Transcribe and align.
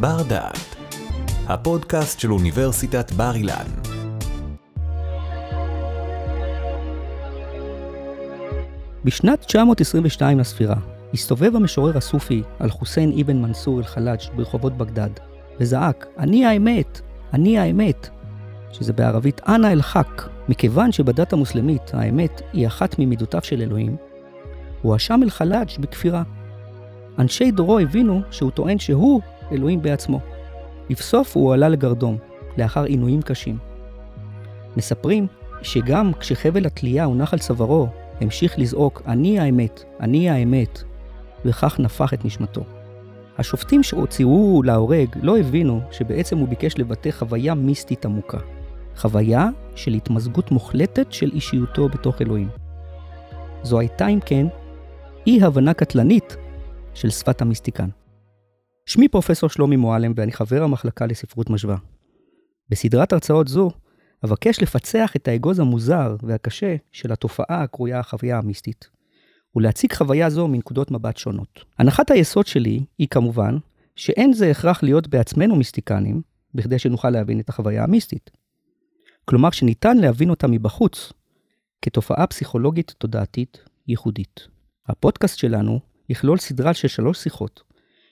בר 0.00 0.22
דעת, 0.28 0.76
הפודקאסט 1.46 2.20
של 2.20 2.32
אוניברסיטת 2.32 3.12
בר 3.12 3.34
אילן. 3.34 3.66
בשנת 9.04 9.40
922 9.40 10.38
לספירה, 10.38 10.74
הסתובב 11.14 11.56
המשורר 11.56 11.96
הסופי 11.96 12.42
על 12.58 12.70
חוסיין 12.70 13.12
אבן 13.20 13.42
מנסור 13.42 13.78
אל-חלאג' 13.78 14.20
ברחובות 14.36 14.78
בגדד, 14.78 15.10
וזעק, 15.60 16.06
אני 16.18 16.46
האמת, 16.46 17.00
אני 17.32 17.58
האמת, 17.58 18.08
שזה 18.72 18.92
בערבית 18.92 19.40
אנא 19.48 19.66
אל-חק. 19.66 20.28
מכיוון 20.48 20.92
שבדת 20.92 21.32
המוסלמית 21.32 21.90
האמת 21.94 22.42
היא 22.52 22.66
אחת 22.66 22.98
ממידותיו 22.98 23.40
של 23.42 23.62
אלוהים, 23.62 23.96
הואשם 24.82 25.20
אל-חלאג' 25.22 25.70
בכפירה. 25.80 26.22
אנשי 27.18 27.50
דורו 27.50 27.78
הבינו 27.78 28.20
שהוא 28.30 28.50
טוען 28.50 28.78
שהוא 28.78 29.20
אלוהים 29.52 29.82
בעצמו. 29.82 30.20
לבסוף 30.90 31.36
הוא 31.36 31.54
עלה 31.54 31.68
לגרדום, 31.68 32.16
לאחר 32.58 32.84
עינויים 32.84 33.22
קשים. 33.22 33.58
מספרים 34.76 35.26
שגם 35.62 36.12
כשחבל 36.20 36.66
התלייה 36.66 37.04
הונח 37.04 37.32
על 37.32 37.38
צווארו, 37.38 37.88
המשיך 38.20 38.58
לזעוק, 38.58 39.02
אני 39.06 39.40
האמת, 39.40 39.84
אני 40.00 40.30
האמת, 40.30 40.82
וכך 41.44 41.80
נפח 41.80 42.14
את 42.14 42.24
נשמתו. 42.24 42.64
השופטים 43.38 43.82
שהוציאוהו 43.82 44.62
להורג 44.62 45.08
לא 45.22 45.38
הבינו 45.38 45.80
שבעצם 45.90 46.38
הוא 46.38 46.48
ביקש 46.48 46.78
לבטא 46.78 47.10
חוויה 47.10 47.54
מיסטית 47.54 48.04
עמוקה. 48.04 48.38
חוויה 48.96 49.48
של 49.74 49.94
התמזגות 49.94 50.50
מוחלטת 50.50 51.12
של 51.12 51.30
אישיותו 51.34 51.88
בתוך 51.88 52.22
אלוהים. 52.22 52.48
זו 53.62 53.80
הייתה, 53.80 54.06
אם 54.06 54.18
כן, 54.26 54.46
אי-הבנה 55.26 55.74
קטלנית 55.74 56.36
של 56.94 57.10
שפת 57.10 57.42
המיסטיקן. 57.42 57.88
שמי 58.86 59.08
פרופסור 59.08 59.48
שלומי 59.48 59.76
מועלם 59.76 60.12
ואני 60.16 60.32
חבר 60.32 60.62
המחלקה 60.62 61.06
לספרות 61.06 61.50
משווה. 61.50 61.76
בסדרת 62.68 63.12
הרצאות 63.12 63.48
זו 63.48 63.70
אבקש 64.24 64.62
לפצח 64.62 65.16
את 65.16 65.28
האגוז 65.28 65.60
המוזר 65.60 66.16
והקשה 66.22 66.76
של 66.92 67.12
התופעה 67.12 67.62
הקרויה 67.62 67.98
החוויה 67.98 68.38
המיסטית, 68.38 68.90
ולהציג 69.56 69.92
חוויה 69.92 70.30
זו 70.30 70.48
מנקודות 70.48 70.90
מבט 70.90 71.16
שונות. 71.16 71.64
הנחת 71.78 72.10
היסוד 72.10 72.46
שלי 72.46 72.84
היא 72.98 73.08
כמובן 73.08 73.56
שאין 73.96 74.32
זה 74.32 74.50
הכרח 74.50 74.82
להיות 74.82 75.08
בעצמנו 75.08 75.56
מיסטיקנים, 75.56 76.22
בכדי 76.54 76.78
שנוכל 76.78 77.10
להבין 77.10 77.40
את 77.40 77.48
החוויה 77.48 77.84
המיסטית. 77.84 78.30
כלומר 79.24 79.50
שניתן 79.50 79.96
להבין 79.96 80.30
אותה 80.30 80.46
מבחוץ, 80.46 81.12
כתופעה 81.82 82.26
פסיכולוגית 82.26 82.94
תודעתית 82.98 83.58
ייחודית. 83.88 84.48
הפודקאסט 84.88 85.38
שלנו 85.38 85.80
יכלול 86.08 86.38
סדרה 86.38 86.74
של 86.74 86.88
שלוש 86.88 87.18
שיחות, 87.18 87.62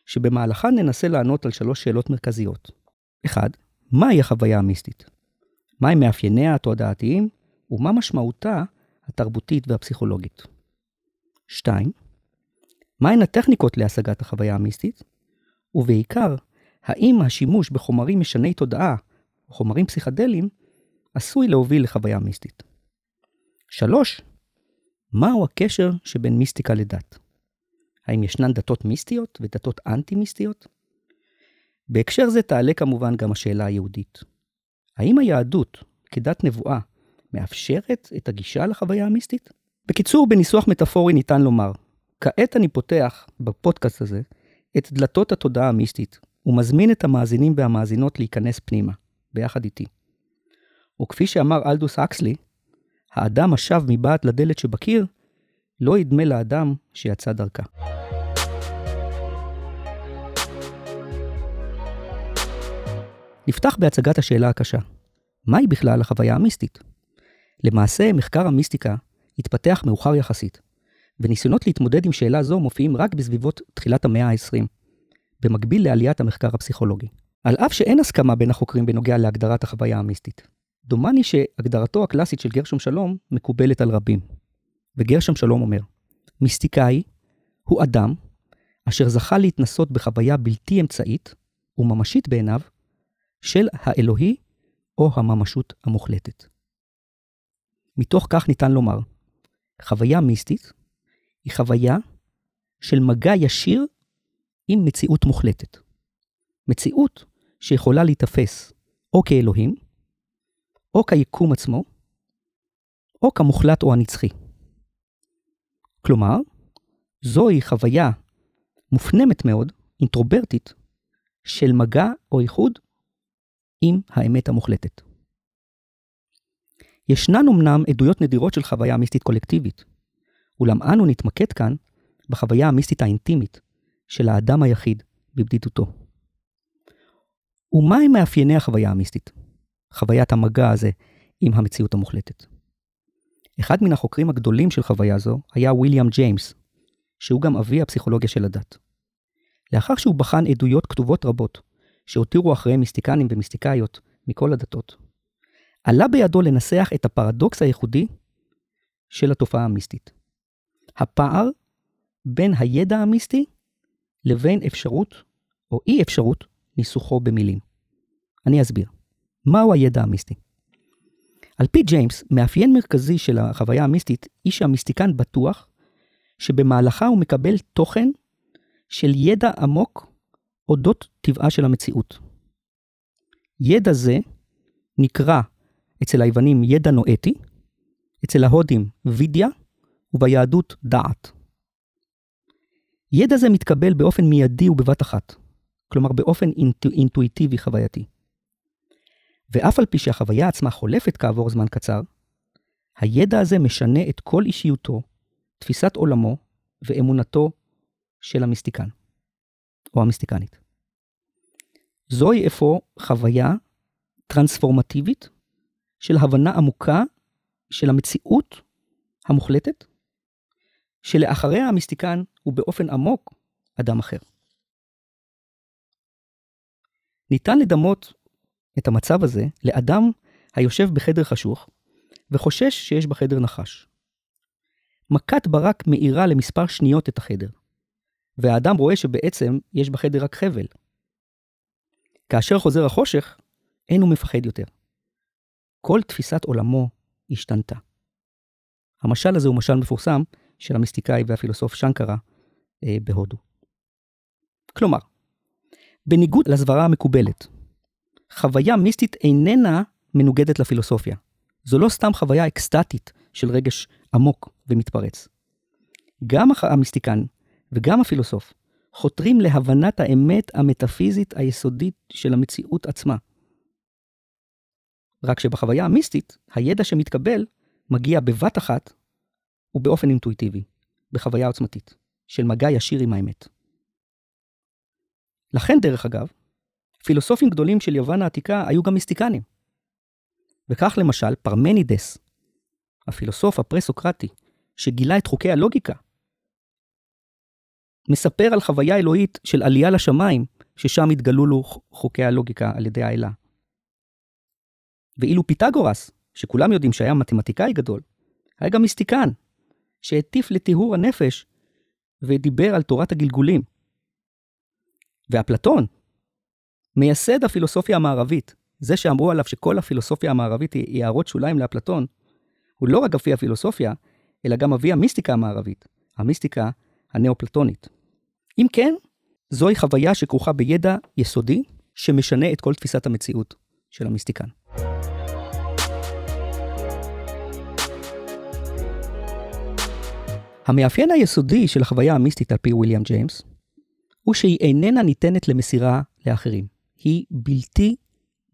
שבמהלכן 0.06 0.74
ננסה 0.74 1.08
לענות 1.08 1.44
על 1.44 1.50
שלוש 1.50 1.84
שאלות 1.84 2.10
מרכזיות. 2.10 2.70
1. 3.27 3.50
מהי 3.92 4.20
החוויה 4.20 4.58
המיסטית? 4.58 5.05
מהם 5.80 6.00
מאפייניה 6.00 6.55
התודעתיים, 6.55 7.28
ומה 7.70 7.92
משמעותה 7.92 8.62
התרבותית 9.08 9.70
והפסיכולוגית? 9.70 10.42
2. 11.48 11.92
מהן 13.00 13.22
הטכניקות 13.22 13.77
להשגת 13.77 14.20
החוויה 14.20 14.55
המיסטית? 14.55 15.02
ובעיקר, 15.74 16.34
האם 16.84 17.20
השימוש 17.20 17.70
בחומרים 17.70 18.20
משני 18.20 18.55
תודעה, 18.55 18.96
חומרים 19.48 19.86
פסיכדליים, 19.86 20.48
עשוי 21.14 21.48
להוביל 21.48 21.83
לחוויה 21.83 22.18
מיסטית. 22.18 22.62
3. 23.68 24.20
מהו 25.12 25.44
הקשר 25.44 25.91
שבין 26.05 26.39
מיסטיקה 26.39 26.74
לדת? 26.74 27.18
האם 28.06 28.24
ישנן 28.24 28.52
דתות 28.52 28.84
מיסטיות 28.84 29.38
ודתות 29.42 29.80
אנטי-מיסטיות? 29.86 30.66
בהקשר 31.88 32.28
זה 32.28 32.42
תעלה 32.42 32.74
כמובן 32.74 33.16
גם 33.16 33.33
השאלה 33.33 33.64
היהודית. 33.64 34.19
האם 34.96 35.19
היהדות, 35.19 35.84
כדת 36.11 36.44
נבואה, 36.44 36.78
מאפשרת 37.33 38.12
את 38.16 38.29
הגישה 38.29 38.67
לחוויה 38.67 39.06
המיסטית? 39.06 39.51
בקיצור, 39.86 40.27
בניסוח 40.29 40.68
מטאפורי 40.68 41.12
ניתן 41.12 41.42
לומר, 41.42 41.73
כעת 42.20 42.56
אני 42.56 42.68
פותח 42.68 43.27
בפודקאסט 43.40 44.02
הזה 44.02 44.20
את 44.79 44.92
דלתות 44.92 45.33
התודעה 45.33 45.68
המיסטית, 45.68 46.18
ומזמין 46.46 46.90
את 46.90 47.05
המאזינים 47.05 47.55
והמאזינות 47.56 48.18
להיכנס 48.18 48.61
פנימה, 48.64 48.92
ביחד 49.34 49.64
איתי. 49.64 49.84
וכפי 51.02 51.27
שאמר 51.27 51.70
אלדוס 51.70 51.98
אקסלי, 51.98 52.34
האדם 53.12 53.55
השב 53.55 53.83
מבעד 53.89 54.18
לדלת 54.24 54.58
שבקיר, 54.58 55.06
לא 55.80 55.98
ידמה 55.98 56.24
לאדם 56.24 56.74
שיצא 56.95 57.33
דרכה. 57.33 57.62
נפתח 63.48 63.77
בהצגת 63.79 64.18
השאלה 64.18 64.48
הקשה, 64.48 64.79
מהי 65.46 65.67
בכלל 65.67 66.01
החוויה 66.01 66.35
המיסטית? 66.35 66.79
למעשה, 67.64 68.12
מחקר 68.12 68.46
המיסטיקה 68.46 68.95
התפתח 69.39 69.83
מאוחר 69.86 70.14
יחסית, 70.14 70.61
וניסיונות 71.20 71.67
להתמודד 71.67 72.06
עם 72.06 72.12
שאלה 72.12 72.42
זו 72.42 72.61
מופיעים 72.61 72.96
רק 72.96 73.14
בסביבות 73.14 73.61
תחילת 73.74 74.05
המאה 74.05 74.30
ה-20, 74.30 74.67
במקביל 75.41 75.85
לעליית 75.85 76.20
המחקר 76.20 76.48
הפסיכולוגי. 76.52 77.08
על 77.45 77.56
אף 77.56 77.73
שאין 77.73 78.01
הסכמה 78.01 78.35
בין 78.35 78.51
החוקרים 78.51 78.86
בנוגע 78.86 79.18
להגדרת 79.18 79.64
החוויה 79.64 79.98
המיסטית. 79.98 80.42
דומני 80.85 81.23
שהגדרתו 81.23 82.05
הקלאסית 82.05 82.41
של 82.41 82.48
גרשום 82.48 82.79
שלום 82.79 83.17
מקובלת 83.30 83.80
על 83.80 83.91
רבים. 83.91 84.20
וגרשום 84.96 85.36
שלום 85.36 85.62
אומר, 85.62 85.78
מיסטיקאי 86.40 87.02
הוא 87.62 87.82
אדם 87.82 88.14
אשר 88.88 89.08
זכה 89.08 89.38
להתנסות 89.38 89.90
בחוויה 89.90 90.36
בלתי 90.36 90.80
אמצעית 90.80 91.34
וממשית 91.78 92.28
בעיניו 92.28 92.60
של 93.40 93.68
האלוהי 93.72 94.36
או 94.98 95.10
הממשות 95.14 95.72
המוחלטת. 95.84 96.44
מתוך 97.96 98.27
כך 98.30 98.48
ניתן 98.48 98.72
לומר, 98.72 98.98
חוויה 99.82 100.20
מיסטית 100.20 100.72
היא 101.44 101.52
חוויה 101.52 101.96
של 102.80 103.00
מגע 103.00 103.32
ישיר 103.36 103.86
עם 104.68 104.84
מציאות 104.84 105.24
מוחלטת. 105.24 105.76
מציאות 106.68 107.24
שיכולה 107.61 108.05
להיתפס 108.05 108.72
או 109.14 109.22
כאלוהים, 109.22 109.74
או 110.94 111.06
כיקום 111.06 111.52
עצמו, 111.52 111.84
או 113.22 113.34
כמוחלט 113.34 113.82
או 113.82 113.92
הנצחי. 113.92 114.28
כלומר, 116.07 116.37
זוהי 117.20 117.63
חוויה 117.63 118.11
מופנמת 118.92 119.45
מאוד, 119.45 119.73
אינטרוברטית, 120.01 120.75
של 121.45 121.73
מגע 121.73 122.09
או 122.33 122.41
איחוד 122.41 122.79
עם 123.81 124.01
האמת 124.11 124.48
המוחלטת. 124.48 125.01
ישנן 127.09 127.48
אמנם 127.48 127.83
עדויות 127.89 128.20
נדירות 128.20 128.55
של 128.55 128.62
חוויה 128.62 128.97
מיסטית 128.97 129.23
קולקטיבית, 129.23 129.85
אולם 130.61 130.82
אנו 130.82 131.06
נתמקד 131.06 131.53
כאן 131.53 131.75
בחוויה 132.29 132.69
המיסטית 132.69 133.03
האינטימית 133.03 133.61
של 134.09 134.29
האדם 134.29 134.62
היחיד 134.62 135.03
בבדידותו. 135.35 135.93
ומהם 137.73 138.12
מאפייני 138.12 138.56
החוויה 138.56 138.91
המיסטית? 138.91 139.32
חוויית 139.93 140.32
המגע 140.32 140.71
הזה 140.71 140.91
עם 141.41 141.55
המציאות 141.55 141.94
המוחלטת. 141.94 142.54
אחד 143.61 143.82
מן 143.82 143.93
החוקרים 143.93 144.31
הגדולים 144.31 144.70
של 144.70 144.82
חוויה 144.82 145.19
זו 145.19 145.41
היה 145.55 145.75
ויליאם 145.75 146.09
ג'יימס, 146.09 146.55
שהוא 147.19 147.41
גם 147.41 147.56
אבי 147.56 147.82
הפסיכולוגיה 147.82 148.29
של 148.29 148.44
הדת. 148.44 148.79
לאחר 149.73 149.94
שהוא 149.97 150.15
בחן 150.15 150.47
עדויות 150.47 150.87
כתובות 150.87 151.25
רבות, 151.25 151.61
שהותירו 152.06 152.53
אחריהם 152.53 152.81
מיסטיקנים 152.81 153.26
ומיסטיקאיות 153.31 154.00
מכל 154.29 154.53
הדתות, 154.53 154.97
עלה 155.85 156.09
בידו 156.09 156.43
לנסח 156.43 156.91
את 156.94 157.05
הפרדוקס 157.05 157.62
הייחודי 157.62 158.06
של 159.09 159.32
התופעה 159.32 159.65
המיסטית. 159.65 160.11
הפער 160.97 161.49
בין 162.25 162.55
הידע 162.59 162.99
המיסטי 162.99 163.44
לבין 164.25 164.61
אפשרות 164.67 165.15
או 165.71 165.81
אי 165.87 166.03
אפשרות 166.03 166.45
ניסוחו 166.77 167.21
במילים. 167.21 167.59
אני 168.47 168.62
אסביר. 168.62 168.89
מהו 169.47 169.73
הידע 169.73 170.03
המיסטי? 170.03 170.35
על 171.59 171.67
פי 171.67 171.83
ג'יימס, 171.83 172.25
מאפיין 172.31 172.73
מרכזי 172.73 173.19
של 173.19 173.39
החוויה 173.39 173.85
המיסטית 173.85 174.29
היא 174.45 174.53
שהמיסטיקן 174.53 175.17
בטוח 175.17 175.69
שבמהלכה 176.39 177.06
הוא 177.06 177.19
מקבל 177.19 177.55
תוכן 177.73 178.09
של 178.89 179.12
ידע 179.15 179.51
עמוק 179.59 180.12
אודות 180.69 181.09
טבעה 181.21 181.51
של 181.51 181.65
המציאות. 181.65 182.19
ידע 183.61 183.93
זה 183.93 184.19
נקרא 184.99 185.41
אצל 186.03 186.23
היוונים 186.23 186.65
ידע 186.65 186.91
נואטי, 186.91 187.35
אצל 188.25 188.45
ההודים 188.45 188.89
וידיה, 189.05 189.49
וביהדות 190.15 190.77
דעת. 190.85 191.33
ידע 193.12 193.37
זה 193.37 193.49
מתקבל 193.49 193.95
באופן 193.95 194.25
מיידי 194.25 194.69
ובבת 194.69 195.03
אחת, 195.03 195.35
כלומר 195.89 196.12
באופן 196.12 196.50
אינטו, 196.50 196.91
אינטואיטיבי 196.91 197.59
חווייתי. 197.59 198.05
ואף 199.50 199.79
על 199.79 199.87
פי 199.87 199.99
שהחוויה 199.99 200.49
עצמה 200.49 200.70
חולפת 200.70 201.17
כעבור 201.17 201.50
זמן 201.50 201.67
קצר, 201.70 202.00
הידע 202.99 203.41
הזה 203.41 203.58
משנה 203.58 204.00
את 204.08 204.20
כל 204.20 204.43
אישיותו, 204.46 205.02
תפיסת 205.58 205.96
עולמו 205.96 206.37
ואמונתו 206.82 207.50
של 208.20 208.43
המיסטיקן, 208.43 208.88
או 209.94 210.02
המיסטיקנית. 210.02 210.58
זוהי 212.08 212.46
אפוא 212.46 212.81
חוויה 212.99 213.52
טרנספורמטיבית 214.26 215.29
של 216.00 216.14
הבנה 216.17 216.50
עמוקה 216.50 217.02
של 217.70 217.90
המציאות 217.90 218.61
המוחלטת, 219.26 219.85
שלאחריה 221.02 221.69
המיסטיקן 221.69 222.23
הוא 222.43 222.55
באופן 222.55 222.90
עמוק 222.90 223.35
אדם 223.81 223.99
אחר. 223.99 224.19
ניתן 227.31 227.58
לדמות 227.58 228.12
את 228.79 228.88
המצב 228.88 229.25
הזה 229.25 229.44
לאדם 229.65 230.11
היושב 230.55 230.88
בחדר 230.93 231.25
חשוך 231.25 231.69
וחושש 232.31 232.88
שיש 232.88 233.06
בחדר 233.06 233.41
נחש. 233.41 233.87
מכת 235.11 235.47
ברק 235.47 235.87
מאירה 235.87 236.26
למספר 236.26 236.67
שניות 236.67 237.09
את 237.09 237.19
החדר, 237.19 237.49
והאדם 238.38 238.76
רואה 238.76 238.97
שבעצם 238.97 239.59
יש 239.73 239.91
בחדר 239.91 240.25
רק 240.25 240.35
חבל. 240.35 240.67
כאשר 242.29 242.59
חוזר 242.59 242.85
החושך, 242.85 243.38
אין 243.88 244.00
הוא 244.00 244.11
מפחד 244.11 244.47
יותר. 244.47 244.65
כל 245.81 246.00
תפיסת 246.03 246.44
עולמו 246.44 246.88
השתנתה. 247.31 247.76
המשל 249.03 249.37
הזה 249.37 249.49
הוא 249.49 249.56
משל 249.56 249.75
מפורסם 249.75 250.23
של 250.59 250.76
המיסטיקאי 250.76 251.25
והפילוסוף 251.26 251.75
שנקרה 251.75 252.17
אה, 252.85 252.97
בהודו. 253.03 253.37
כלומר, 254.73 254.99
בניגוד 256.06 256.49
לסברה 256.49 256.85
המקובלת, 256.85 257.47
חוויה 258.35 258.77
מיסטית 258.77 259.17
איננה 259.25 259.83
מנוגדת 260.15 260.59
לפילוסופיה. 260.59 261.17
זו 261.65 261.79
לא 261.79 261.89
סתם 261.89 262.13
חוויה 262.15 262.47
אקסטטית 262.47 263.13
של 263.33 263.51
רגש 263.51 263.89
עמוק 264.15 264.49
ומתפרץ. 264.69 265.29
גם 266.27 266.49
המיסטיקן 266.63 267.23
וגם 267.73 268.01
הפילוסוף 268.01 268.53
חותרים 268.93 269.41
להבנת 269.41 270.01
האמת 270.01 270.55
המטאפיזית 270.55 271.37
היסודית 271.37 271.95
של 272.13 272.33
המציאות 272.33 272.87
עצמה. 272.87 273.17
רק 275.25 275.41
שבחוויה 275.41 275.85
המיסטית, 275.85 276.39
הידע 276.55 276.85
שמתקבל 276.85 277.47
מגיע 277.91 278.21
בבת 278.21 278.59
אחת 278.59 278.93
ובאופן 279.75 280.11
אינטואיטיבי, 280.11 280.65
בחוויה 281.13 281.47
עוצמתית, 281.47 281.95
של 282.27 282.45
מגע 282.45 282.71
ישיר 282.71 283.01
עם 283.01 283.13
האמת. 283.13 283.49
לכן, 285.53 285.79
דרך 285.83 286.07
אגב, 286.07 286.29
פילוסופים 287.05 287.51
גדולים 287.51 287.81
של 287.81 287.97
יוון 287.97 288.23
העתיקה 288.23 288.69
היו 288.69 288.83
גם 288.83 288.95
מיסטיקנים. 288.95 289.43
וכך 290.69 290.95
למשל 290.99 291.35
פרמנידס, 291.35 292.19
הפילוסוף 293.09 293.59
הפרה-סוקרטי, 293.59 294.29
שגילה 294.77 295.19
את 295.19 295.27
חוקי 295.27 295.51
הלוגיקה, 295.51 295.95
מספר 298.09 298.49
על 298.53 298.61
חוויה 298.61 298.99
אלוהית 298.99 299.39
של 299.45 299.62
עלייה 299.62 299.91
לשמיים, 299.91 300.45
ששם 300.77 301.11
התגלו 301.11 301.47
לו 301.47 301.62
חוקי 301.91 302.25
הלוגיקה 302.25 302.73
על 302.77 302.87
ידי 302.87 303.03
האלה. 303.03 303.29
ואילו 305.19 305.47
פיתגורס, 305.47 306.11
שכולם 306.35 306.73
יודעים 306.73 306.93
שהיה 306.93 307.15
מתמטיקאי 307.15 307.73
גדול, 307.73 308.00
היה 308.61 308.71
גם 308.71 308.83
מיסטיקן, 308.83 309.29
שהטיף 310.03 310.50
לטיהור 310.50 310.95
הנפש 310.95 311.47
ודיבר 312.23 312.75
על 312.75 312.83
תורת 312.83 313.12
הגלגולים. 313.12 313.62
ואפלטון, 315.31 315.87
מייסד 316.96 317.44
הפילוסופיה 317.44 317.96
המערבית, 317.96 318.55
זה 318.79 318.96
שאמרו 318.96 319.31
עליו 319.31 319.44
שכל 319.44 319.79
הפילוסופיה 319.79 320.31
המערבית 320.31 320.73
היא 320.73 321.05
הערות 321.05 321.26
שוליים 321.26 321.58
לאפלטון, 321.58 322.06
הוא 322.76 322.88
לא 322.88 322.99
רק 322.99 323.14
אבי 323.14 323.32
הפילוסופיה, 323.32 323.93
אלא 324.46 324.56
גם 324.56 324.73
אבי 324.73 324.93
המיסטיקה 324.93 325.32
המערבית, 325.32 325.85
המיסטיקה 326.19 326.70
הנאופלטונית. 327.12 327.88
אם 328.58 328.67
כן, 328.73 328.94
זוהי 329.50 329.76
חוויה 329.76 330.14
שכרוכה 330.14 330.52
בידע 330.52 330.96
יסודי, 331.17 331.62
שמשנה 331.94 332.52
את 332.52 332.61
כל 332.61 332.75
תפיסת 332.75 333.06
המציאות 333.06 333.55
של 333.90 334.06
המיסטיקן. 334.06 334.47
המאפיין 340.67 341.11
היסודי 341.11 341.69
של 341.69 341.82
החוויה 341.82 342.14
המיסטית 342.14 342.52
על 342.52 342.58
פי 342.58 342.73
ויליאם 342.73 343.02
ג'יימס, 343.02 343.43
הוא 344.23 344.35
שהיא 344.35 344.58
איננה 344.61 345.02
ניתנת 345.02 345.49
למסירה 345.49 346.02
לאחרים. 346.26 346.74
היא 347.05 347.25
בלתי 347.31 347.97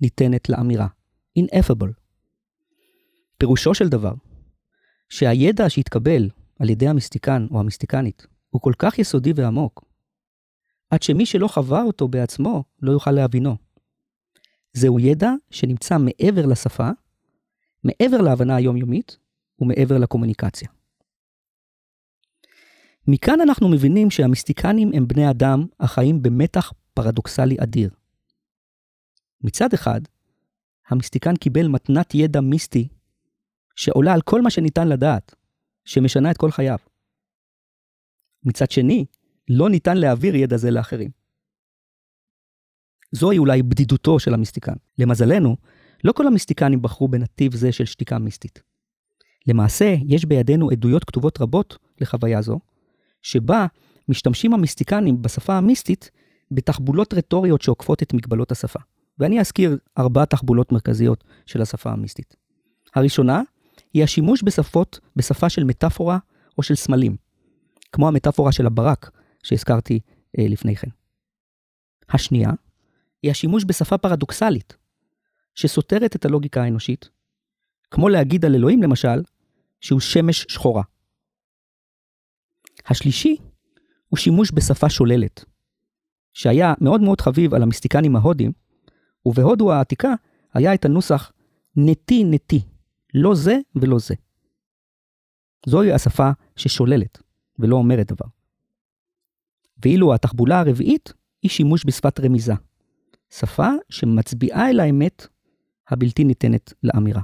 ניתנת 0.00 0.49
לאמירה. 0.49 0.87
ineffable. 1.38 1.93
פירושו 3.38 3.75
של 3.75 3.88
דבר, 3.88 4.14
שהידע 5.08 5.70
שהתקבל 5.70 6.31
על 6.58 6.70
ידי 6.70 6.88
המיסטיקן 6.88 7.47
או 7.50 7.61
המיסטיקנית 7.61 8.26
הוא 8.50 8.62
כל 8.62 8.73
כך 8.79 8.99
יסודי 8.99 9.32
ועמוק, 9.37 9.85
עד 10.91 11.02
שמי 11.02 11.26
שלא 11.26 11.49
חווה 11.49 11.82
אותו 11.82 12.08
בעצמו 12.08 12.64
לא 12.82 12.93
יוכל 12.93 13.11
להבינו. 13.11 13.56
זהו 14.73 15.00
ידע 15.00 15.31
שנמצא 15.50 15.99
מעבר 15.99 16.46
לשפה, 16.46 16.88
מעבר 17.85 18.20
להבנה 18.20 18.56
היומיומית 18.56 19.17
ומעבר 19.58 19.99
לקומוניקציה. 19.99 20.69
מכאן 23.08 23.41
אנחנו 23.41 23.69
מבינים 23.69 24.11
שהמיסטיקנים 24.11 24.91
הם 24.94 25.08
בני 25.08 25.31
אדם 25.31 25.67
החיים 25.81 26.23
במתח 26.23 26.73
פרדוקסלי 26.94 27.56
אדיר. 27.61 28.00
מצד 29.42 29.75
אחד, 29.75 30.00
המיסטיקן 30.88 31.37
קיבל 31.37 31.69
מתנת 31.69 32.14
ידע 32.14 32.40
מיסטי 32.40 32.88
שעולה 33.76 34.14
על 34.14 34.20
כל 34.22 34.42
מה 34.42 34.50
שניתן 34.50 34.88
לדעת, 34.88 35.34
שמשנה 35.84 36.31
את 36.31 36.37
כל 36.37 36.50
חייו. 36.50 36.78
מצד 38.44 38.70
שני, 38.70 39.04
לא 39.48 39.70
ניתן 39.70 39.96
להעביר 39.96 40.34
ידע 40.34 40.56
זה 40.56 40.70
לאחרים. 40.70 41.10
זוהי 43.12 43.38
אולי 43.38 43.62
בדידותו 43.62 44.19
של 44.19 44.34
המיסטיקן. 44.34 44.75
למזלנו, 44.98 45.56
לא 46.04 46.12
כל 46.12 46.26
המיסטיקנים 46.26 46.82
בחרו 46.82 47.08
בנתיב 47.08 47.54
זה 47.54 47.72
של 47.72 47.84
שתיקה 47.84 48.19
מיסטית. 48.19 48.62
למעשה, 49.46 49.94
יש 50.06 50.25
בידינו 50.25 50.70
עדויות 50.70 51.04
כתובות 51.04 51.40
רבות 51.40 51.78
לחוויה 52.00 52.43
זו, 52.43 52.60
שבה 53.22 53.66
משתמשים 54.08 54.54
המיסטיקנים 54.54 55.22
בשפה 55.22 55.54
המיסטית 55.54 56.10
בתחבולות 56.50 57.14
רטוריות 57.14 57.62
שעוקפות 57.62 58.02
את 58.02 58.14
מגבלות 58.14 58.52
השפה. 58.52 58.81
ואני 59.20 59.40
אזכיר 59.40 59.78
ארבע 59.99 60.25
תחבולות 60.25 60.72
מרכזיות 60.72 61.25
של 61.46 61.62
השפה 61.62 61.90
המיסטית. 61.90 62.37
הראשונה 62.94 63.43
היא 63.94 64.05
השימוש 64.05 64.43
בשפות, 64.44 65.00
בשפה 65.17 65.49
של 65.49 65.64
מטאפורה 65.64 66.19
או 66.58 66.62
של 66.62 66.75
סמלים, 66.75 67.17
כמו 67.93 68.08
המטאפורה 68.08 68.52
של 68.52 68.67
הברק 68.67 69.11
שהזכרתי 69.43 70.00
אה, 70.38 70.44
לפני 70.49 70.76
כן. 70.76 70.88
השנייה 72.08 72.50
היא 73.22 73.31
השימוש 73.31 73.64
בשפה 73.67 73.98
פרדוקסלית, 73.98 74.77
שסותרת 75.55 76.17
את 76.17 76.24
הלוגיקה 76.24 76.62
האנושית, 76.62 77.08
כמו 77.91 78.08
להגיד 78.08 78.44
על 78.44 78.55
אלוהים 78.55 78.82
למשל, 78.82 79.22
שהוא 79.81 80.00
שמש 80.00 80.46
שחורה. 80.48 80.82
השלישי 82.86 83.36
הוא 84.08 84.19
שימוש 84.19 84.50
בשפה 84.55 84.91
שוללת, 84.91 85.44
שהיה 86.32 86.74
מאוד 86.81 87.00
מאוד 87.00 87.20
חביב 87.20 87.55
על 87.55 87.62
המיסטיקנים 87.62 88.17
ההודים, 88.17 88.53
ובהודו 89.27 89.72
העתיקה 89.72 90.15
היה 90.55 90.74
את 90.74 90.84
הנוסח 90.84 91.32
נטי 91.77 92.24
נטי, 92.24 92.62
לא 93.15 93.34
זה 93.34 93.58
ולא 93.74 93.98
זה. 93.98 94.15
זוהי 95.67 95.93
השפה 95.93 96.31
ששוללת 96.56 97.22
ולא 97.58 97.77
אומרת 97.77 98.12
דבר. 98.12 98.27
ואילו 99.84 100.15
התחבולה 100.15 100.60
הרביעית 100.60 101.12
היא 101.43 101.50
שימוש 101.50 101.86
בשפת 101.86 102.20
רמיזה, 102.20 102.55
שפה 103.31 103.69
שמצביעה 103.89 104.70
אל 104.70 104.81
האמת 104.81 105.27
הבלתי 105.89 106.24
ניתנת 106.24 106.72
לאמירה. 106.82 107.22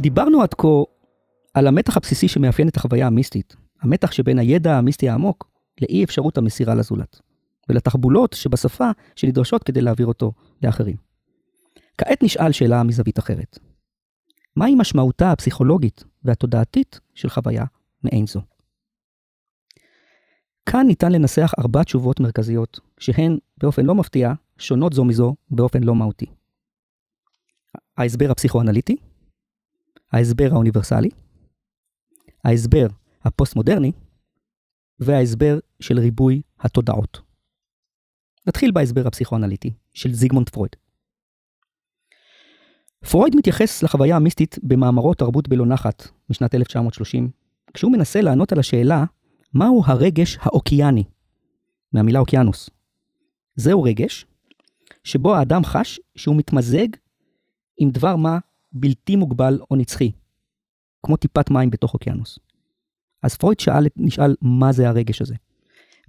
דיברנו 0.00 0.42
עד 0.42 0.54
כה 0.54 0.68
על 1.54 1.66
המתח 1.66 1.96
הבסיסי 1.96 2.28
שמאפיין 2.28 2.68
את 2.68 2.76
החוויה 2.76 3.06
המיסטית, 3.06 3.56
המתח 3.80 4.12
שבין 4.12 4.38
הידע 4.38 4.78
המיסטי 4.78 5.08
העמוק 5.08 5.53
לאי 5.82 6.04
אפשרות 6.04 6.38
המסירה 6.38 6.74
לזולת, 6.74 7.20
ולתחבולות 7.68 8.32
שבשפה 8.32 8.90
שנדרשות 9.16 9.62
כדי 9.62 9.80
להעביר 9.80 10.06
אותו 10.06 10.32
לאחרים. 10.62 10.96
כעת 11.98 12.22
נשאל 12.22 12.52
שאלה 12.52 12.82
מזווית 12.82 13.18
אחרת. 13.18 13.58
מהי 14.56 14.74
משמעותה 14.74 15.32
הפסיכולוגית 15.32 16.04
והתודעתית 16.22 17.00
של 17.14 17.28
חוויה 17.28 17.64
מעין 18.04 18.26
זו? 18.26 18.40
כאן 20.66 20.86
ניתן 20.86 21.12
לנסח 21.12 21.52
ארבע 21.58 21.82
תשובות 21.82 22.20
מרכזיות, 22.20 22.80
שהן, 22.98 23.38
באופן 23.58 23.86
לא 23.86 23.94
מפתיע, 23.94 24.32
שונות 24.58 24.92
זו 24.92 25.04
מזו 25.04 25.34
באופן 25.50 25.82
לא 25.82 25.94
מהותי. 25.94 26.26
ההסבר 27.96 28.30
הפסיכואנליטי, 28.30 28.96
ההסבר 30.12 30.48
האוניברסלי, 30.52 31.10
ההסבר 32.44 32.86
הפוסט-מודרני, 33.24 33.92
וההסבר 34.98 35.58
של 35.80 35.98
ריבוי 35.98 36.42
התודעות. 36.60 37.20
נתחיל 38.46 38.72
בהסבר 38.72 39.06
הפסיכואנליטי 39.06 39.72
של 39.94 40.14
זיגמונד 40.14 40.48
פרויד. 40.48 40.76
פרויד 43.10 43.36
מתייחס 43.36 43.82
לחוויה 43.82 44.16
המיסטית 44.16 44.58
במאמרו 44.62 45.14
תרבות 45.14 45.48
בלא 45.48 45.66
נחת 45.66 46.08
משנת 46.30 46.54
1930, 46.54 47.30
כשהוא 47.74 47.92
מנסה 47.92 48.20
לענות 48.20 48.52
על 48.52 48.58
השאלה 48.58 49.04
מהו 49.54 49.82
הרגש 49.86 50.38
האוקיאני? 50.40 51.04
מהמילה 51.92 52.18
אוקיינוס. 52.18 52.70
זהו 53.56 53.82
רגש 53.82 54.26
שבו 55.04 55.34
האדם 55.34 55.64
חש 55.64 56.00
שהוא 56.16 56.36
מתמזג 56.36 56.88
עם 57.78 57.90
דבר 57.90 58.16
מה 58.16 58.38
בלתי 58.72 59.16
מוגבל 59.16 59.58
או 59.70 59.76
נצחי, 59.76 60.12
כמו 61.02 61.16
טיפת 61.16 61.50
מים 61.50 61.70
בתוך 61.70 61.94
אוקיינוס. 61.94 62.38
אז 63.24 63.36
פרויד 63.36 63.60
שאל, 63.60 63.86
נשאל 63.96 64.34
מה 64.42 64.72
זה 64.72 64.88
הרגש 64.88 65.22
הזה. 65.22 65.34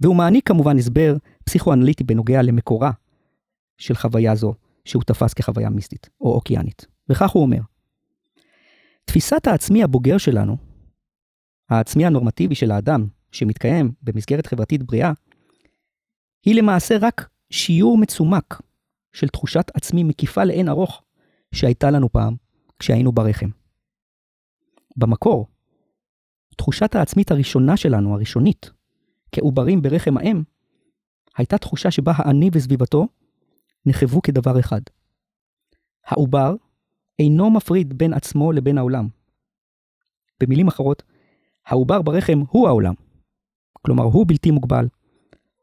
והוא 0.00 0.16
מעניק 0.16 0.48
כמובן 0.48 0.78
הסבר 0.78 1.16
פסיכואנליטי 1.44 2.04
בנוגע 2.04 2.42
למקורה 2.42 2.90
של 3.78 3.94
חוויה 3.94 4.34
זו, 4.34 4.54
שהוא 4.84 5.02
תפס 5.02 5.34
כחוויה 5.34 5.70
מיסטית 5.70 6.08
או 6.20 6.34
אוקיינית. 6.34 6.86
וכך 7.08 7.30
הוא 7.30 7.42
אומר, 7.42 7.60
תפיסת 9.04 9.46
העצמי 9.46 9.82
הבוגר 9.82 10.18
שלנו, 10.18 10.56
העצמי 11.70 12.06
הנורמטיבי 12.06 12.54
של 12.54 12.70
האדם, 12.70 13.06
שמתקיים 13.32 13.92
במסגרת 14.02 14.46
חברתית 14.46 14.82
בריאה, 14.82 15.12
היא 16.44 16.54
למעשה 16.54 16.96
רק 17.00 17.28
שיעור 17.50 17.98
מצומק 17.98 18.60
של 19.12 19.28
תחושת 19.28 19.70
עצמי 19.74 20.04
מקיפה 20.04 20.44
לאין 20.44 20.68
ארוך 20.68 21.02
שהייתה 21.54 21.90
לנו 21.90 22.12
פעם 22.12 22.34
כשהיינו 22.78 23.12
ברחם. 23.12 23.48
במקור, 24.96 25.46
תחושת 26.56 26.94
העצמית 26.94 27.30
הראשונה 27.30 27.76
שלנו, 27.76 28.14
הראשונית, 28.14 28.70
כעוברים 29.32 29.82
ברחם 29.82 30.16
האם, 30.16 30.42
הייתה 31.36 31.58
תחושה 31.58 31.90
שבה 31.90 32.12
האני 32.16 32.50
וסביבתו 32.52 33.06
נחוו 33.86 34.22
כדבר 34.22 34.60
אחד. 34.60 34.80
העובר 36.06 36.54
אינו 37.18 37.50
מפריד 37.50 37.98
בין 37.98 38.12
עצמו 38.12 38.52
לבין 38.52 38.78
העולם. 38.78 39.08
במילים 40.40 40.68
אחרות, 40.68 41.02
העובר 41.66 42.02
ברחם 42.02 42.42
הוא 42.48 42.68
העולם. 42.68 42.94
כלומר, 43.82 44.04
הוא 44.04 44.24
בלתי 44.28 44.50
מוגבל, 44.50 44.88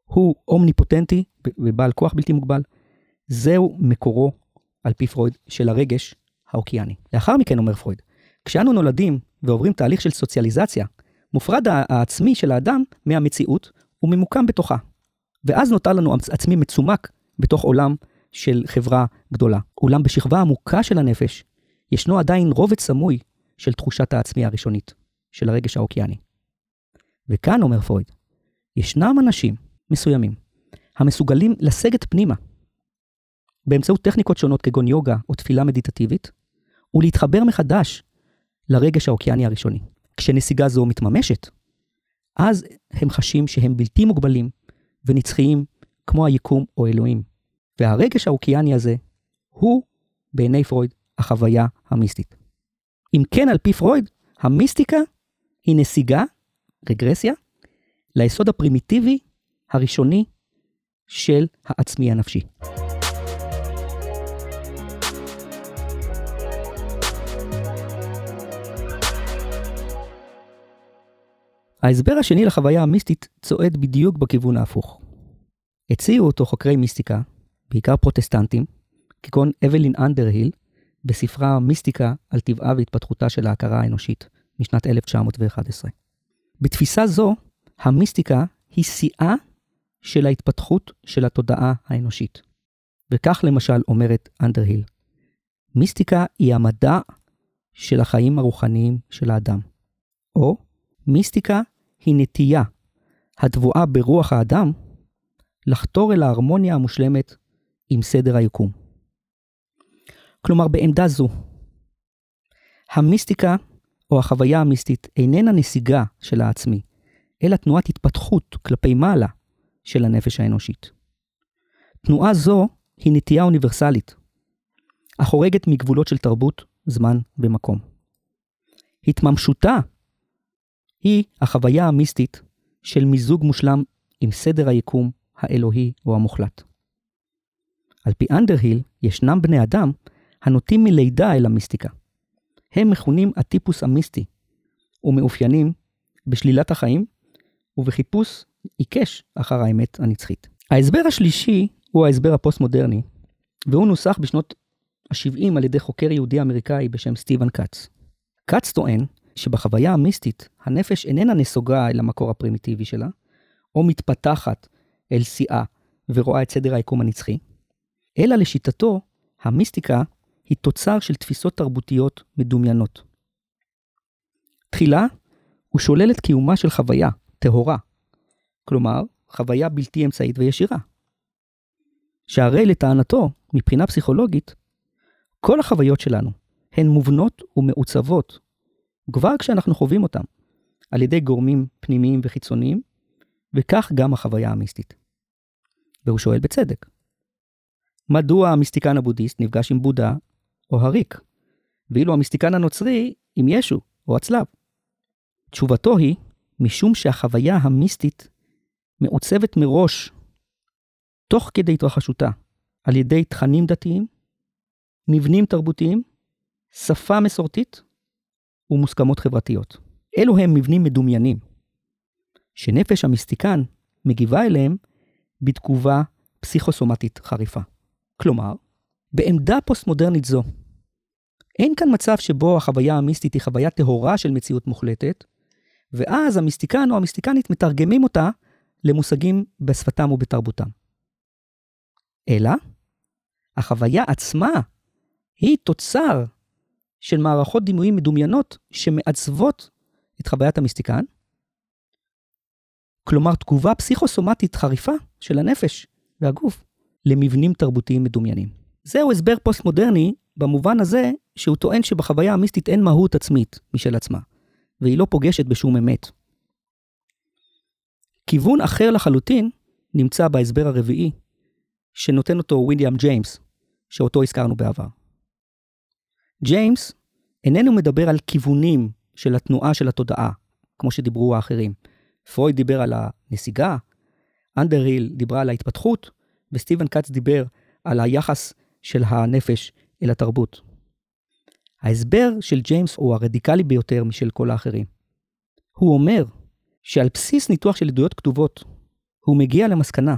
הוא 0.05 0.35
אומניפוטנטי 0.47 1.23
ובעל 1.57 1.91
כוח 1.91 2.13
בלתי 2.13 2.33
מוגבל. 2.33 2.61
זהו 3.27 3.77
מקורו, 3.79 4.31
על 4.83 4.93
פי 4.93 5.07
פרויד, 5.07 5.37
של 5.47 5.69
הרגש 5.69 6.15
האוקיאני. 6.51 6.95
לאחר 7.13 7.37
מכן, 7.37 7.57
אומר 7.57 7.73
פרויד, 7.73 8.01
כשאנו 8.45 8.73
נולדים 8.73 9.19
ועוברים 9.43 9.73
תהליך 9.73 10.01
של 10.01 10.09
סוציאליזציה, 10.09 10.85
מופרד 11.33 11.67
העצמי 11.67 12.35
של 12.35 12.51
האדם 12.51 12.83
מהמציאות 13.05 13.71
וממוקם 14.03 14.45
בתוכה. 14.45 14.77
ואז 15.45 15.71
נותר 15.71 15.93
לנו 15.93 16.13
עצמי 16.13 16.55
מצומק 16.55 17.11
בתוך 17.39 17.61
עולם 17.61 17.95
של 18.31 18.63
חברה 18.65 19.05
גדולה. 19.33 19.59
אולם 19.81 20.03
בשכבה 20.03 20.41
עמוקה 20.41 20.83
של 20.83 20.97
הנפש, 20.97 21.43
ישנו 21.91 22.19
עדיין 22.19 22.51
רובד 22.51 22.79
סמוי 22.79 23.19
של 23.57 23.73
תחושת 23.73 24.13
העצמי 24.13 24.45
הראשונית, 24.45 24.93
של 25.31 25.49
הרגש 25.49 25.77
האוקיאני. 25.77 26.17
וכאן, 27.29 27.61
אומר 27.61 27.81
פרויד, 27.81 28.11
ישנם 28.77 29.15
אנשים 29.19 29.55
מסוימים 29.89 30.35
המסוגלים 30.97 31.55
לסגת 31.59 32.05
פנימה 32.09 32.35
באמצעות 33.65 34.01
טכניקות 34.01 34.37
שונות 34.37 34.61
כגון 34.61 34.87
יוגה 34.87 35.15
או 35.29 35.35
תפילה 35.35 35.63
מדיטטיבית, 35.63 36.31
ולהתחבר 36.93 37.43
מחדש 37.43 38.03
לרגש 38.69 39.07
האוקיאני 39.07 39.45
הראשוני. 39.45 39.79
כשנסיגה 40.17 40.67
זו 40.67 40.85
מתממשת, 40.85 41.49
אז 42.35 42.65
הם 42.91 43.09
חשים 43.09 43.47
שהם 43.47 43.77
בלתי 43.77 44.05
מוגבלים 44.05 44.49
ונצחיים 45.05 45.65
כמו 46.07 46.25
היקום 46.25 46.65
או 46.77 46.87
אלוהים. 46.87 47.23
והרגש 47.79 48.27
האוקיאני 48.27 48.73
הזה 48.73 48.95
הוא, 49.49 49.83
בעיני 50.33 50.63
פרויד, 50.63 50.93
החוויה 51.17 51.65
המיסטית. 51.89 52.35
אם 53.13 53.23
כן, 53.31 53.49
על 53.49 53.57
פי 53.57 53.73
פרויד, 53.73 54.09
המיסטיקה 54.39 54.97
היא 55.63 55.75
נסיגה, 55.75 56.23
רגרסיה, 56.89 57.33
ליסוד 58.15 58.49
הפרימיטיבי 58.49 59.19
הראשוני 59.71 60.25
של 61.07 61.47
העצמי 61.65 62.11
הנפשי. 62.11 62.41
ההסבר 71.83 72.13
השני 72.13 72.45
לחוויה 72.45 72.83
המיסטית 72.83 73.27
צועד 73.41 73.77
בדיוק 73.77 74.17
בכיוון 74.17 74.57
ההפוך. 74.57 75.01
הציעו 75.89 76.27
אותו 76.27 76.45
חוקרי 76.45 76.75
מיסטיקה, 76.75 77.21
בעיקר 77.71 77.97
פרוטסטנטים, 77.97 78.65
כגון 79.23 79.51
אבלין 79.65 79.93
אנדרהיל, 79.99 80.51
בספרה 81.05 81.59
מיסטיקה 81.59 82.13
על 82.29 82.39
טבעה 82.39 82.73
והתפתחותה 82.77 83.29
של 83.29 83.47
ההכרה 83.47 83.81
האנושית, 83.81 84.29
משנת 84.59 84.87
1911. 84.87 85.91
בתפיסה 86.61 87.07
זו, 87.07 87.35
המיסטיקה 87.79 88.45
היא 88.75 88.83
שיאה 88.83 89.33
של 90.01 90.25
ההתפתחות 90.25 90.91
של 91.05 91.25
התודעה 91.25 91.73
האנושית. 91.87 92.41
וכך 93.11 93.39
למשל 93.43 93.81
אומרת 93.87 94.29
אנדרהיל, 94.41 94.83
מיסטיקה 95.75 96.25
היא 96.39 96.55
המדע 96.55 96.99
של 97.73 97.99
החיים 97.99 98.39
הרוחניים 98.39 98.97
של 99.09 99.31
האדם. 99.31 99.59
או 100.35 100.57
מיסטיקה 101.07 101.61
היא 102.05 102.15
נטייה 102.17 102.63
הטבועה 103.37 103.85
ברוח 103.85 104.33
האדם 104.33 104.71
לחתור 105.67 106.13
אל 106.13 106.23
ההרמוניה 106.23 106.75
המושלמת 106.75 107.35
עם 107.89 108.01
סדר 108.01 108.35
היקום. 108.35 108.71
כלומר, 110.41 110.67
בעמדה 110.67 111.07
זו, 111.07 111.29
המיסטיקה 112.91 113.55
או 114.11 114.19
החוויה 114.19 114.61
המיסטית 114.61 115.07
איננה 115.17 115.51
נסיגה 115.51 116.03
של 116.19 116.41
העצמי, 116.41 116.81
אלא 117.43 117.55
תנועת 117.55 117.89
התפתחות 117.89 118.57
כלפי 118.61 118.93
מעלה 118.93 119.27
של 119.83 120.05
הנפש 120.05 120.39
האנושית. 120.39 120.91
תנועה 122.05 122.33
זו 122.33 122.67
היא 122.97 123.13
נטייה 123.15 123.43
אוניברסלית, 123.43 124.15
החורגת 125.19 125.67
מגבולות 125.67 126.07
של 126.07 126.17
תרבות, 126.17 126.63
זמן 126.85 127.17
ומקום. 127.37 127.79
התממשותה 129.07 129.77
היא 131.03 131.23
החוויה 131.41 131.87
המיסטית 131.87 132.41
של 132.83 133.05
מיזוג 133.05 133.43
מושלם 133.43 133.83
עם 134.21 134.31
סדר 134.31 134.69
היקום 134.69 135.11
האלוהי 135.37 135.91
או 136.05 136.15
המוחלט. 136.15 136.61
על 138.05 138.13
פי 138.13 138.25
אנדרהיל, 138.31 138.81
ישנם 139.03 139.41
בני 139.41 139.63
אדם 139.63 139.91
הנוטים 140.43 140.83
מלידה 140.83 141.33
אל 141.35 141.45
המיסטיקה. 141.45 141.89
הם 142.71 142.89
מכונים 142.89 143.31
הטיפוס 143.37 143.83
המיסטי, 143.83 144.25
ומאופיינים 145.03 145.73
בשלילת 146.27 146.71
החיים 146.71 147.05
ובחיפוש 147.77 148.45
עיקש 148.77 149.23
אחר 149.35 149.61
האמת 149.61 149.99
הנצחית. 149.99 150.47
ההסבר 150.71 151.01
השלישי 151.07 151.67
הוא 151.91 152.05
ההסבר 152.05 152.33
הפוסט-מודרני, 152.33 153.01
והוא 153.67 153.87
נוסח 153.87 154.17
בשנות 154.19 154.53
ה-70 155.11 155.57
על 155.57 155.63
ידי 155.63 155.79
חוקר 155.79 156.11
יהודי 156.11 156.41
אמריקאי 156.41 156.89
בשם 156.89 157.15
סטיבן 157.15 157.49
קאץ. 157.49 157.89
קאץ 158.45 158.71
טוען 158.71 159.05
שבחוויה 159.35 159.93
המיסטית 159.93 160.49
הנפש 160.63 161.05
איננה 161.05 161.33
נסוגה 161.33 161.89
אל 161.89 161.99
המקור 161.99 162.29
הפרימיטיבי 162.29 162.85
שלה, 162.85 163.07
או 163.75 163.83
מתפתחת 163.83 164.67
אל 165.11 165.23
שיאה 165.23 165.63
ורואה 166.09 166.41
את 166.41 166.51
סדר 166.51 166.73
היקום 166.73 167.01
הנצחי, 167.01 167.37
אלא 168.19 168.35
לשיטתו, 168.35 169.01
המיסטיקה 169.41 170.01
היא 170.45 170.57
תוצר 170.61 170.99
של 170.99 171.15
תפיסות 171.15 171.57
תרבותיות 171.57 172.23
מדומיינות. 172.37 173.03
תחילה, 174.69 175.05
הוא 175.69 175.79
שולל 175.79 176.11
את 176.11 176.19
קיומה 176.19 176.55
של 176.55 176.69
חוויה, 176.69 177.09
טהורה, 177.39 177.77
כלומר, 178.65 179.01
חוויה 179.29 179.69
בלתי 179.69 180.05
אמצעית 180.05 180.39
וישירה. 180.39 180.77
שהרי 182.27 182.65
לטענתו, 182.65 183.29
מבחינה 183.53 183.87
פסיכולוגית, 183.87 184.55
כל 185.39 185.59
החוויות 185.59 185.99
שלנו 185.99 186.31
הן 186.73 186.87
מובנות 186.87 187.41
ומעוצבות 187.57 188.39
כבר 189.11 189.37
כשאנחנו 189.39 189.75
חווים 189.75 190.03
אותם, 190.03 190.23
על 190.91 191.01
ידי 191.01 191.19
גורמים 191.19 191.65
פנימיים 191.79 192.21
וחיצוניים, 192.23 192.81
וכך 193.53 193.91
גם 193.95 194.13
החוויה 194.13 194.51
המיסטית. 194.51 194.93
והוא 196.05 196.19
שואל 196.19 196.39
בצדק, 196.39 196.85
מדוע 198.09 198.49
המיסטיקן 198.49 198.97
הבודהיסט 198.97 199.39
נפגש 199.39 199.71
עם 199.71 199.81
בודה 199.81 200.13
או 200.71 200.81
הריק, 200.81 201.19
ואילו 201.91 202.13
המיסטיקן 202.13 202.53
הנוצרי 202.53 203.13
עם 203.35 203.47
ישו 203.47 203.81
או 204.07 204.15
הצלב? 204.15 204.45
תשובתו 205.51 205.97
היא, 205.97 206.15
משום 206.59 206.95
שהחוויה 206.95 207.57
המיסטית 207.57 208.27
מעוצבת 209.01 209.57
מראש, 209.57 210.11
תוך 211.27 211.51
כדי 211.53 211.73
התרחשותה, 211.73 212.29
על 212.83 212.95
ידי 212.95 213.23
תכנים 213.23 213.65
דתיים, 213.65 214.07
מבנים 215.07 215.45
תרבותיים, 215.45 216.03
שפה 216.71 217.19
מסורתית 217.19 217.81
ומוסכמות 218.71 219.19
חברתיות. 219.19 219.77
אלו 220.17 220.37
הם 220.37 220.53
מבנים 220.53 220.83
מדומיינים, 220.83 221.37
שנפש 222.55 223.05
המיסטיקן 223.05 223.63
מגיבה 224.05 224.45
אליהם 224.45 224.75
בתגובה 225.41 226.01
פסיכוסומטית 226.39 227.19
חריפה. 227.23 227.59
כלומר, 228.17 228.53
בעמדה 229.13 229.57
פוסט-מודרנית 229.65 230.25
זו, 230.25 230.43
אין 231.59 231.73
כאן 231.77 231.87
מצב 231.93 232.17
שבו 232.17 232.57
החוויה 232.57 232.97
המיסטית 232.97 233.33
היא 233.33 233.41
חוויה 233.41 233.69
טהורה 233.69 234.17
של 234.17 234.31
מציאות 234.31 234.67
מוחלטת, 234.67 235.23
ואז 235.93 236.37
המיסטיקן 236.37 236.91
או 236.91 236.97
המיסטיקנית 236.97 237.49
מתרגמים 237.49 238.03
אותה 238.03 238.29
למושגים 238.83 239.45
בשפתם 239.59 240.11
ובתרבותם. 240.11 240.67
אלא, 242.29 242.51
החוויה 243.57 244.03
עצמה 244.07 244.51
היא 245.37 245.57
תוצר 245.63 246.25
של 247.03 247.17
מערכות 247.17 247.63
דימויים 247.63 247.95
מדומיינות 247.95 248.57
שמעצבות 248.71 249.69
את 250.21 250.27
חוויית 250.27 250.57
המיסטיקן, 250.57 251.03
כלומר 253.03 253.35
תגובה 253.35 253.75
פסיכוסומטית 253.75 254.55
חריפה 254.55 254.91
של 255.19 255.39
הנפש 255.39 255.87
והגוף 256.21 256.63
למבנים 257.05 257.53
תרבותיים 257.53 258.03
מדומיינים. 258.03 258.49
זהו 258.83 259.11
הסבר 259.11 259.33
פוסט-מודרני 259.43 260.13
במובן 260.37 260.79
הזה 260.79 261.11
שהוא 261.35 261.55
טוען 261.55 261.83
שבחוויה 261.83 262.33
המיסטית 262.33 262.69
אין 262.69 262.83
מהות 262.83 263.15
עצמית 263.15 263.59
משל 263.73 263.95
עצמה, 263.95 264.19
והיא 264.81 264.97
לא 264.97 265.07
פוגשת 265.09 265.45
בשום 265.45 265.77
אמת. 265.77 266.11
כיוון 268.27 268.61
אחר 268.61 268.91
לחלוטין 268.91 269.49
נמצא 269.93 270.27
בהסבר 270.27 270.67
הרביעי, 270.67 271.11
שנותן 271.93 272.37
אותו 272.37 272.55
וויליאם 272.55 272.95
ג'יימס, 272.95 273.39
שאותו 273.89 274.23
הזכרנו 274.23 274.55
בעבר. 274.55 275.02
ג'יימס 276.43 276.93
איננו 277.43 277.71
מדבר 277.71 278.09
על 278.09 278.17
כיוונים 278.27 278.89
של 279.15 279.35
התנועה 279.35 279.73
של 279.73 279.87
התודעה, 279.87 280.31
כמו 280.79 280.91
שדיברו 280.91 281.35
האחרים. 281.35 281.73
פרויד 282.35 282.55
דיבר 282.55 282.81
על 282.81 282.93
הנסיגה, 282.95 283.77
אנדרהיל 284.57 285.13
דיברה 285.15 285.41
על 285.41 285.49
ההתפתחות, 285.49 286.09
וסטיבן 286.51 286.87
קאץ 286.87 287.11
דיבר 287.11 287.43
על 287.83 287.99
היחס 287.99 288.53
של 288.81 289.03
הנפש 289.05 289.71
אל 290.03 290.11
התרבות. 290.11 290.61
ההסבר 291.81 292.31
של 292.41 292.61
ג'יימס 292.61 292.95
הוא 292.95 293.13
הרדיקלי 293.13 293.63
ביותר 293.63 294.03
משל 294.03 294.29
כל 294.29 294.51
האחרים. 294.51 294.85
הוא 295.77 295.93
אומר 295.93 296.23
שעל 296.83 297.07
בסיס 297.13 297.49
ניתוח 297.49 297.75
של 297.75 297.87
עדויות 297.87 298.13
כתובות, 298.13 298.63
הוא 299.25 299.37
מגיע 299.37 299.67
למסקנה 299.67 300.15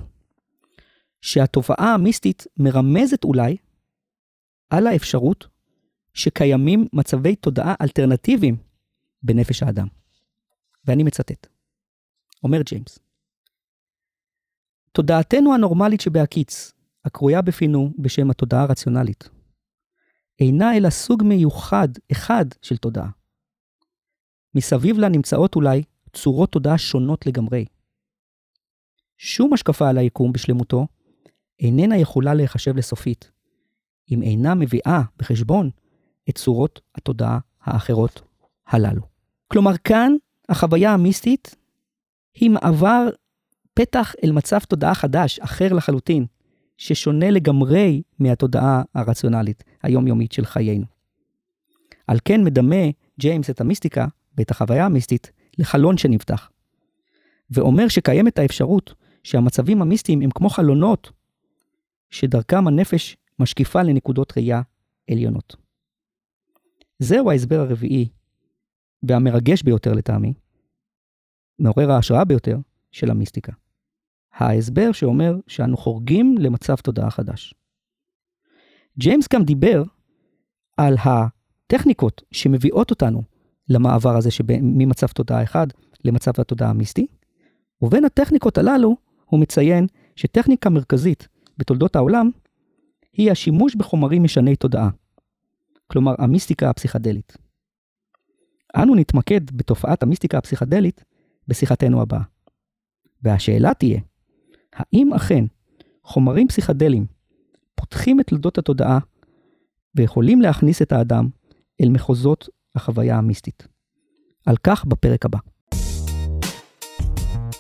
שהתופעה 1.22 1.94
המיסטית 1.94 2.48
מרמזת 2.58 3.24
אולי 3.24 3.58
על 4.70 4.88
האפשרות 4.88 5.48
שקיימים 6.16 6.88
מצבי 6.94 7.36
תודעה 7.36 7.76
אלטרנטיביים 7.82 8.58
בנפש 9.24 9.64
האדם. 9.64 9.88
ואני 10.86 11.04
מצטט. 11.04 11.48
אומר 12.44 12.62
ג'יימס, 12.62 13.00
תודעתנו 14.92 15.54
הנורמלית 15.54 16.02
שבהקיץ, 16.02 16.72
הקרויה 17.06 17.42
בפינו 17.42 17.94
בשם 17.98 18.30
התודעה 18.30 18.62
הרציונלית, 18.64 19.30
אינה 20.40 20.78
אלא 20.78 20.90
סוג 20.90 21.24
מיוחד 21.24 21.88
אחד 22.12 22.46
של 22.62 22.78
תודעה. 22.78 23.10
מסביב 24.56 24.98
לה 24.98 25.10
נמצאות 25.10 25.56
אולי 25.56 25.84
צורות 26.14 26.52
תודעה 26.52 26.78
שונות 26.78 27.26
לגמרי. 27.26 27.66
שום 29.18 29.54
השקפה 29.54 29.90
על 29.90 29.98
היקום 29.98 30.32
בשלמותו 30.32 30.88
איננה 31.60 31.98
יכולה 31.98 32.34
להיחשב 32.34 32.78
לסופית, 32.78 33.32
אם 34.12 34.22
אינה 34.22 34.56
מביאה 34.56 35.02
בחשבון 35.18 35.70
את 36.30 36.38
צורות 36.38 36.82
התודעה 36.96 37.40
האחרות 37.62 38.22
הללו. 38.68 39.02
כלומר, 39.48 39.78
כאן 39.84 40.14
החוויה 40.50 40.94
המיסטית 40.94 41.56
היא 42.36 42.50
מעבר 42.50 43.10
פתח 43.74 44.14
אל 44.24 44.32
מצב 44.32 44.60
תודעה 44.60 44.96
חדש, 44.96 45.40
אחר 45.40 45.74
לחלוטין, 45.74 46.26
ששונה 46.78 47.32
לגמרי 47.32 48.02
מהתודעה 48.20 48.82
הרציונלית 48.96 49.64
היומיומית 49.84 50.32
של 50.32 50.46
חיינו. 50.46 50.86
על 52.08 52.18
כן 52.26 52.44
מדמה 52.44 52.86
ג'יימס 53.20 53.50
את 53.50 53.62
המיסטיקה 53.62 54.08
ואת 54.38 54.52
החוויה 54.52 54.86
המיסטית 54.86 55.32
לחלון 55.58 55.98
שנפתח, 55.98 56.50
ואומר 57.50 57.88
שקיימת 57.88 58.40
האפשרות 58.40 58.94
שהמצבים 59.24 59.82
המיסטיים 59.82 60.22
הם 60.22 60.30
כמו 60.36 60.50
חלונות, 60.50 61.12
שדרכם 62.10 62.68
הנפש 62.68 63.18
משקיפה 63.40 63.84
לנקודות 63.84 64.34
ראייה 64.38 64.62
עליונות. 65.12 65.65
זהו 67.00 67.32
ההסבר 67.32 67.60
הרביעי, 67.60 68.10
והמרגש 69.04 69.64
ביותר 69.64 69.94
לטעמי, 69.94 70.34
מעורר 71.60 71.92
ההשראה 71.92 72.26
ביותר 72.26 72.58
של 72.92 73.12
המיסטיקה. 73.12 73.52
ההסבר 74.34 74.92
שאומר 74.92 75.36
שאנו 75.48 75.78
חורגים 75.78 76.36
למצב 76.40 76.76
תודעה 76.76 77.12
חדש. 77.12 77.54
ג'יימס 78.98 79.28
גם 79.34 79.44
דיבר 79.44 79.84
על 80.78 80.96
הטכניקות 81.04 82.22
שמביאות 82.32 82.90
אותנו 82.90 83.24
למעבר 83.70 84.18
הזה 84.18 84.30
ממצב 84.62 85.08
תודעה 85.08 85.44
אחד 85.44 85.68
למצב 86.06 86.32
התודעה 86.38 86.70
המיסטי, 86.70 87.08
ובין 87.82 88.06
הטכניקות 88.06 88.58
הללו 88.58 88.96
הוא 89.26 89.40
מציין 89.40 89.88
שטכניקה 90.16 90.70
מרכזית 90.70 91.28
בתולדות 91.58 91.96
העולם 91.96 92.30
היא 93.14 93.32
השימוש 93.32 93.76
בחומרים 93.76 94.24
משני 94.24 94.56
תודעה, 94.56 94.90
כלומר 95.88 96.16
המיסטיקה 96.18 96.70
הפסיכדלית. 96.70 97.38
אנו 98.76 98.96
נתמקד 98.96 99.52
בתופעת 99.52 100.04
המיסטיקה 100.04 100.38
הפסיכדלית 100.38 101.04
בשיחתנו 101.48 102.02
הבאה. 102.02 102.22
והשאלה 103.24 103.74
תהיה, 103.74 104.00
האם 104.74 105.14
אכן 105.14 105.46
חומרים 106.04 106.48
פסיכדליים 106.48 107.06
פותחים 107.76 108.20
את 108.20 108.28
תולדות 108.28 108.58
התודעה 108.58 109.00
ויכולים 109.96 110.42
להכניס 110.42 110.82
את 110.82 110.92
האדם 110.92 111.30
אל 111.82 111.90
מחוזות 111.90 112.50
החוויה 112.76 113.18
המיסטית? 113.18 113.68
על 114.46 114.56
כך 114.64 114.86
בפרק 114.86 115.26
הבא. 115.26 115.40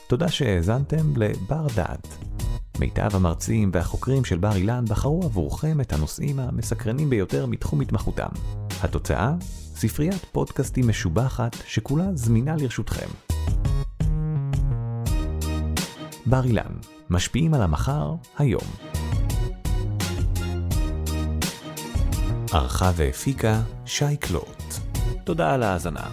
תודה 0.09 0.29
שהאזנתם 0.29 1.17
לבר 1.17 1.67
דעת. 1.75 2.34
מיטב 2.79 3.15
המרצים 3.15 3.69
והחוקרים 3.73 4.25
של 4.25 4.37
בר 4.37 4.55
אילן 4.55 4.85
בחרו 4.89 5.23
עבורכם 5.23 5.81
את 5.81 5.93
הנושאים 5.93 6.39
המסקרנים 6.39 7.09
ביותר 7.09 7.45
מתחום 7.45 7.81
התמחותם. 7.81 8.29
התוצאה? 8.81 9.33
ספריית 9.75 10.25
פודקאסטים 10.31 10.87
משובחת 10.87 11.55
שכולה 11.65 12.05
זמינה 12.13 12.55
לרשותכם. 12.55 13.07
בר 16.25 16.45
אילן, 16.45 16.71
משפיעים 17.09 17.53
על 17.53 17.61
המחר, 17.61 18.13
היום. 18.37 18.67
ערכה 22.51 22.91
והפיקה 22.95 23.61
שי 23.85 24.17
קלוט. 24.19 24.63
תודה 25.23 25.53
על 25.53 25.63
ההאזנה. 25.63 26.07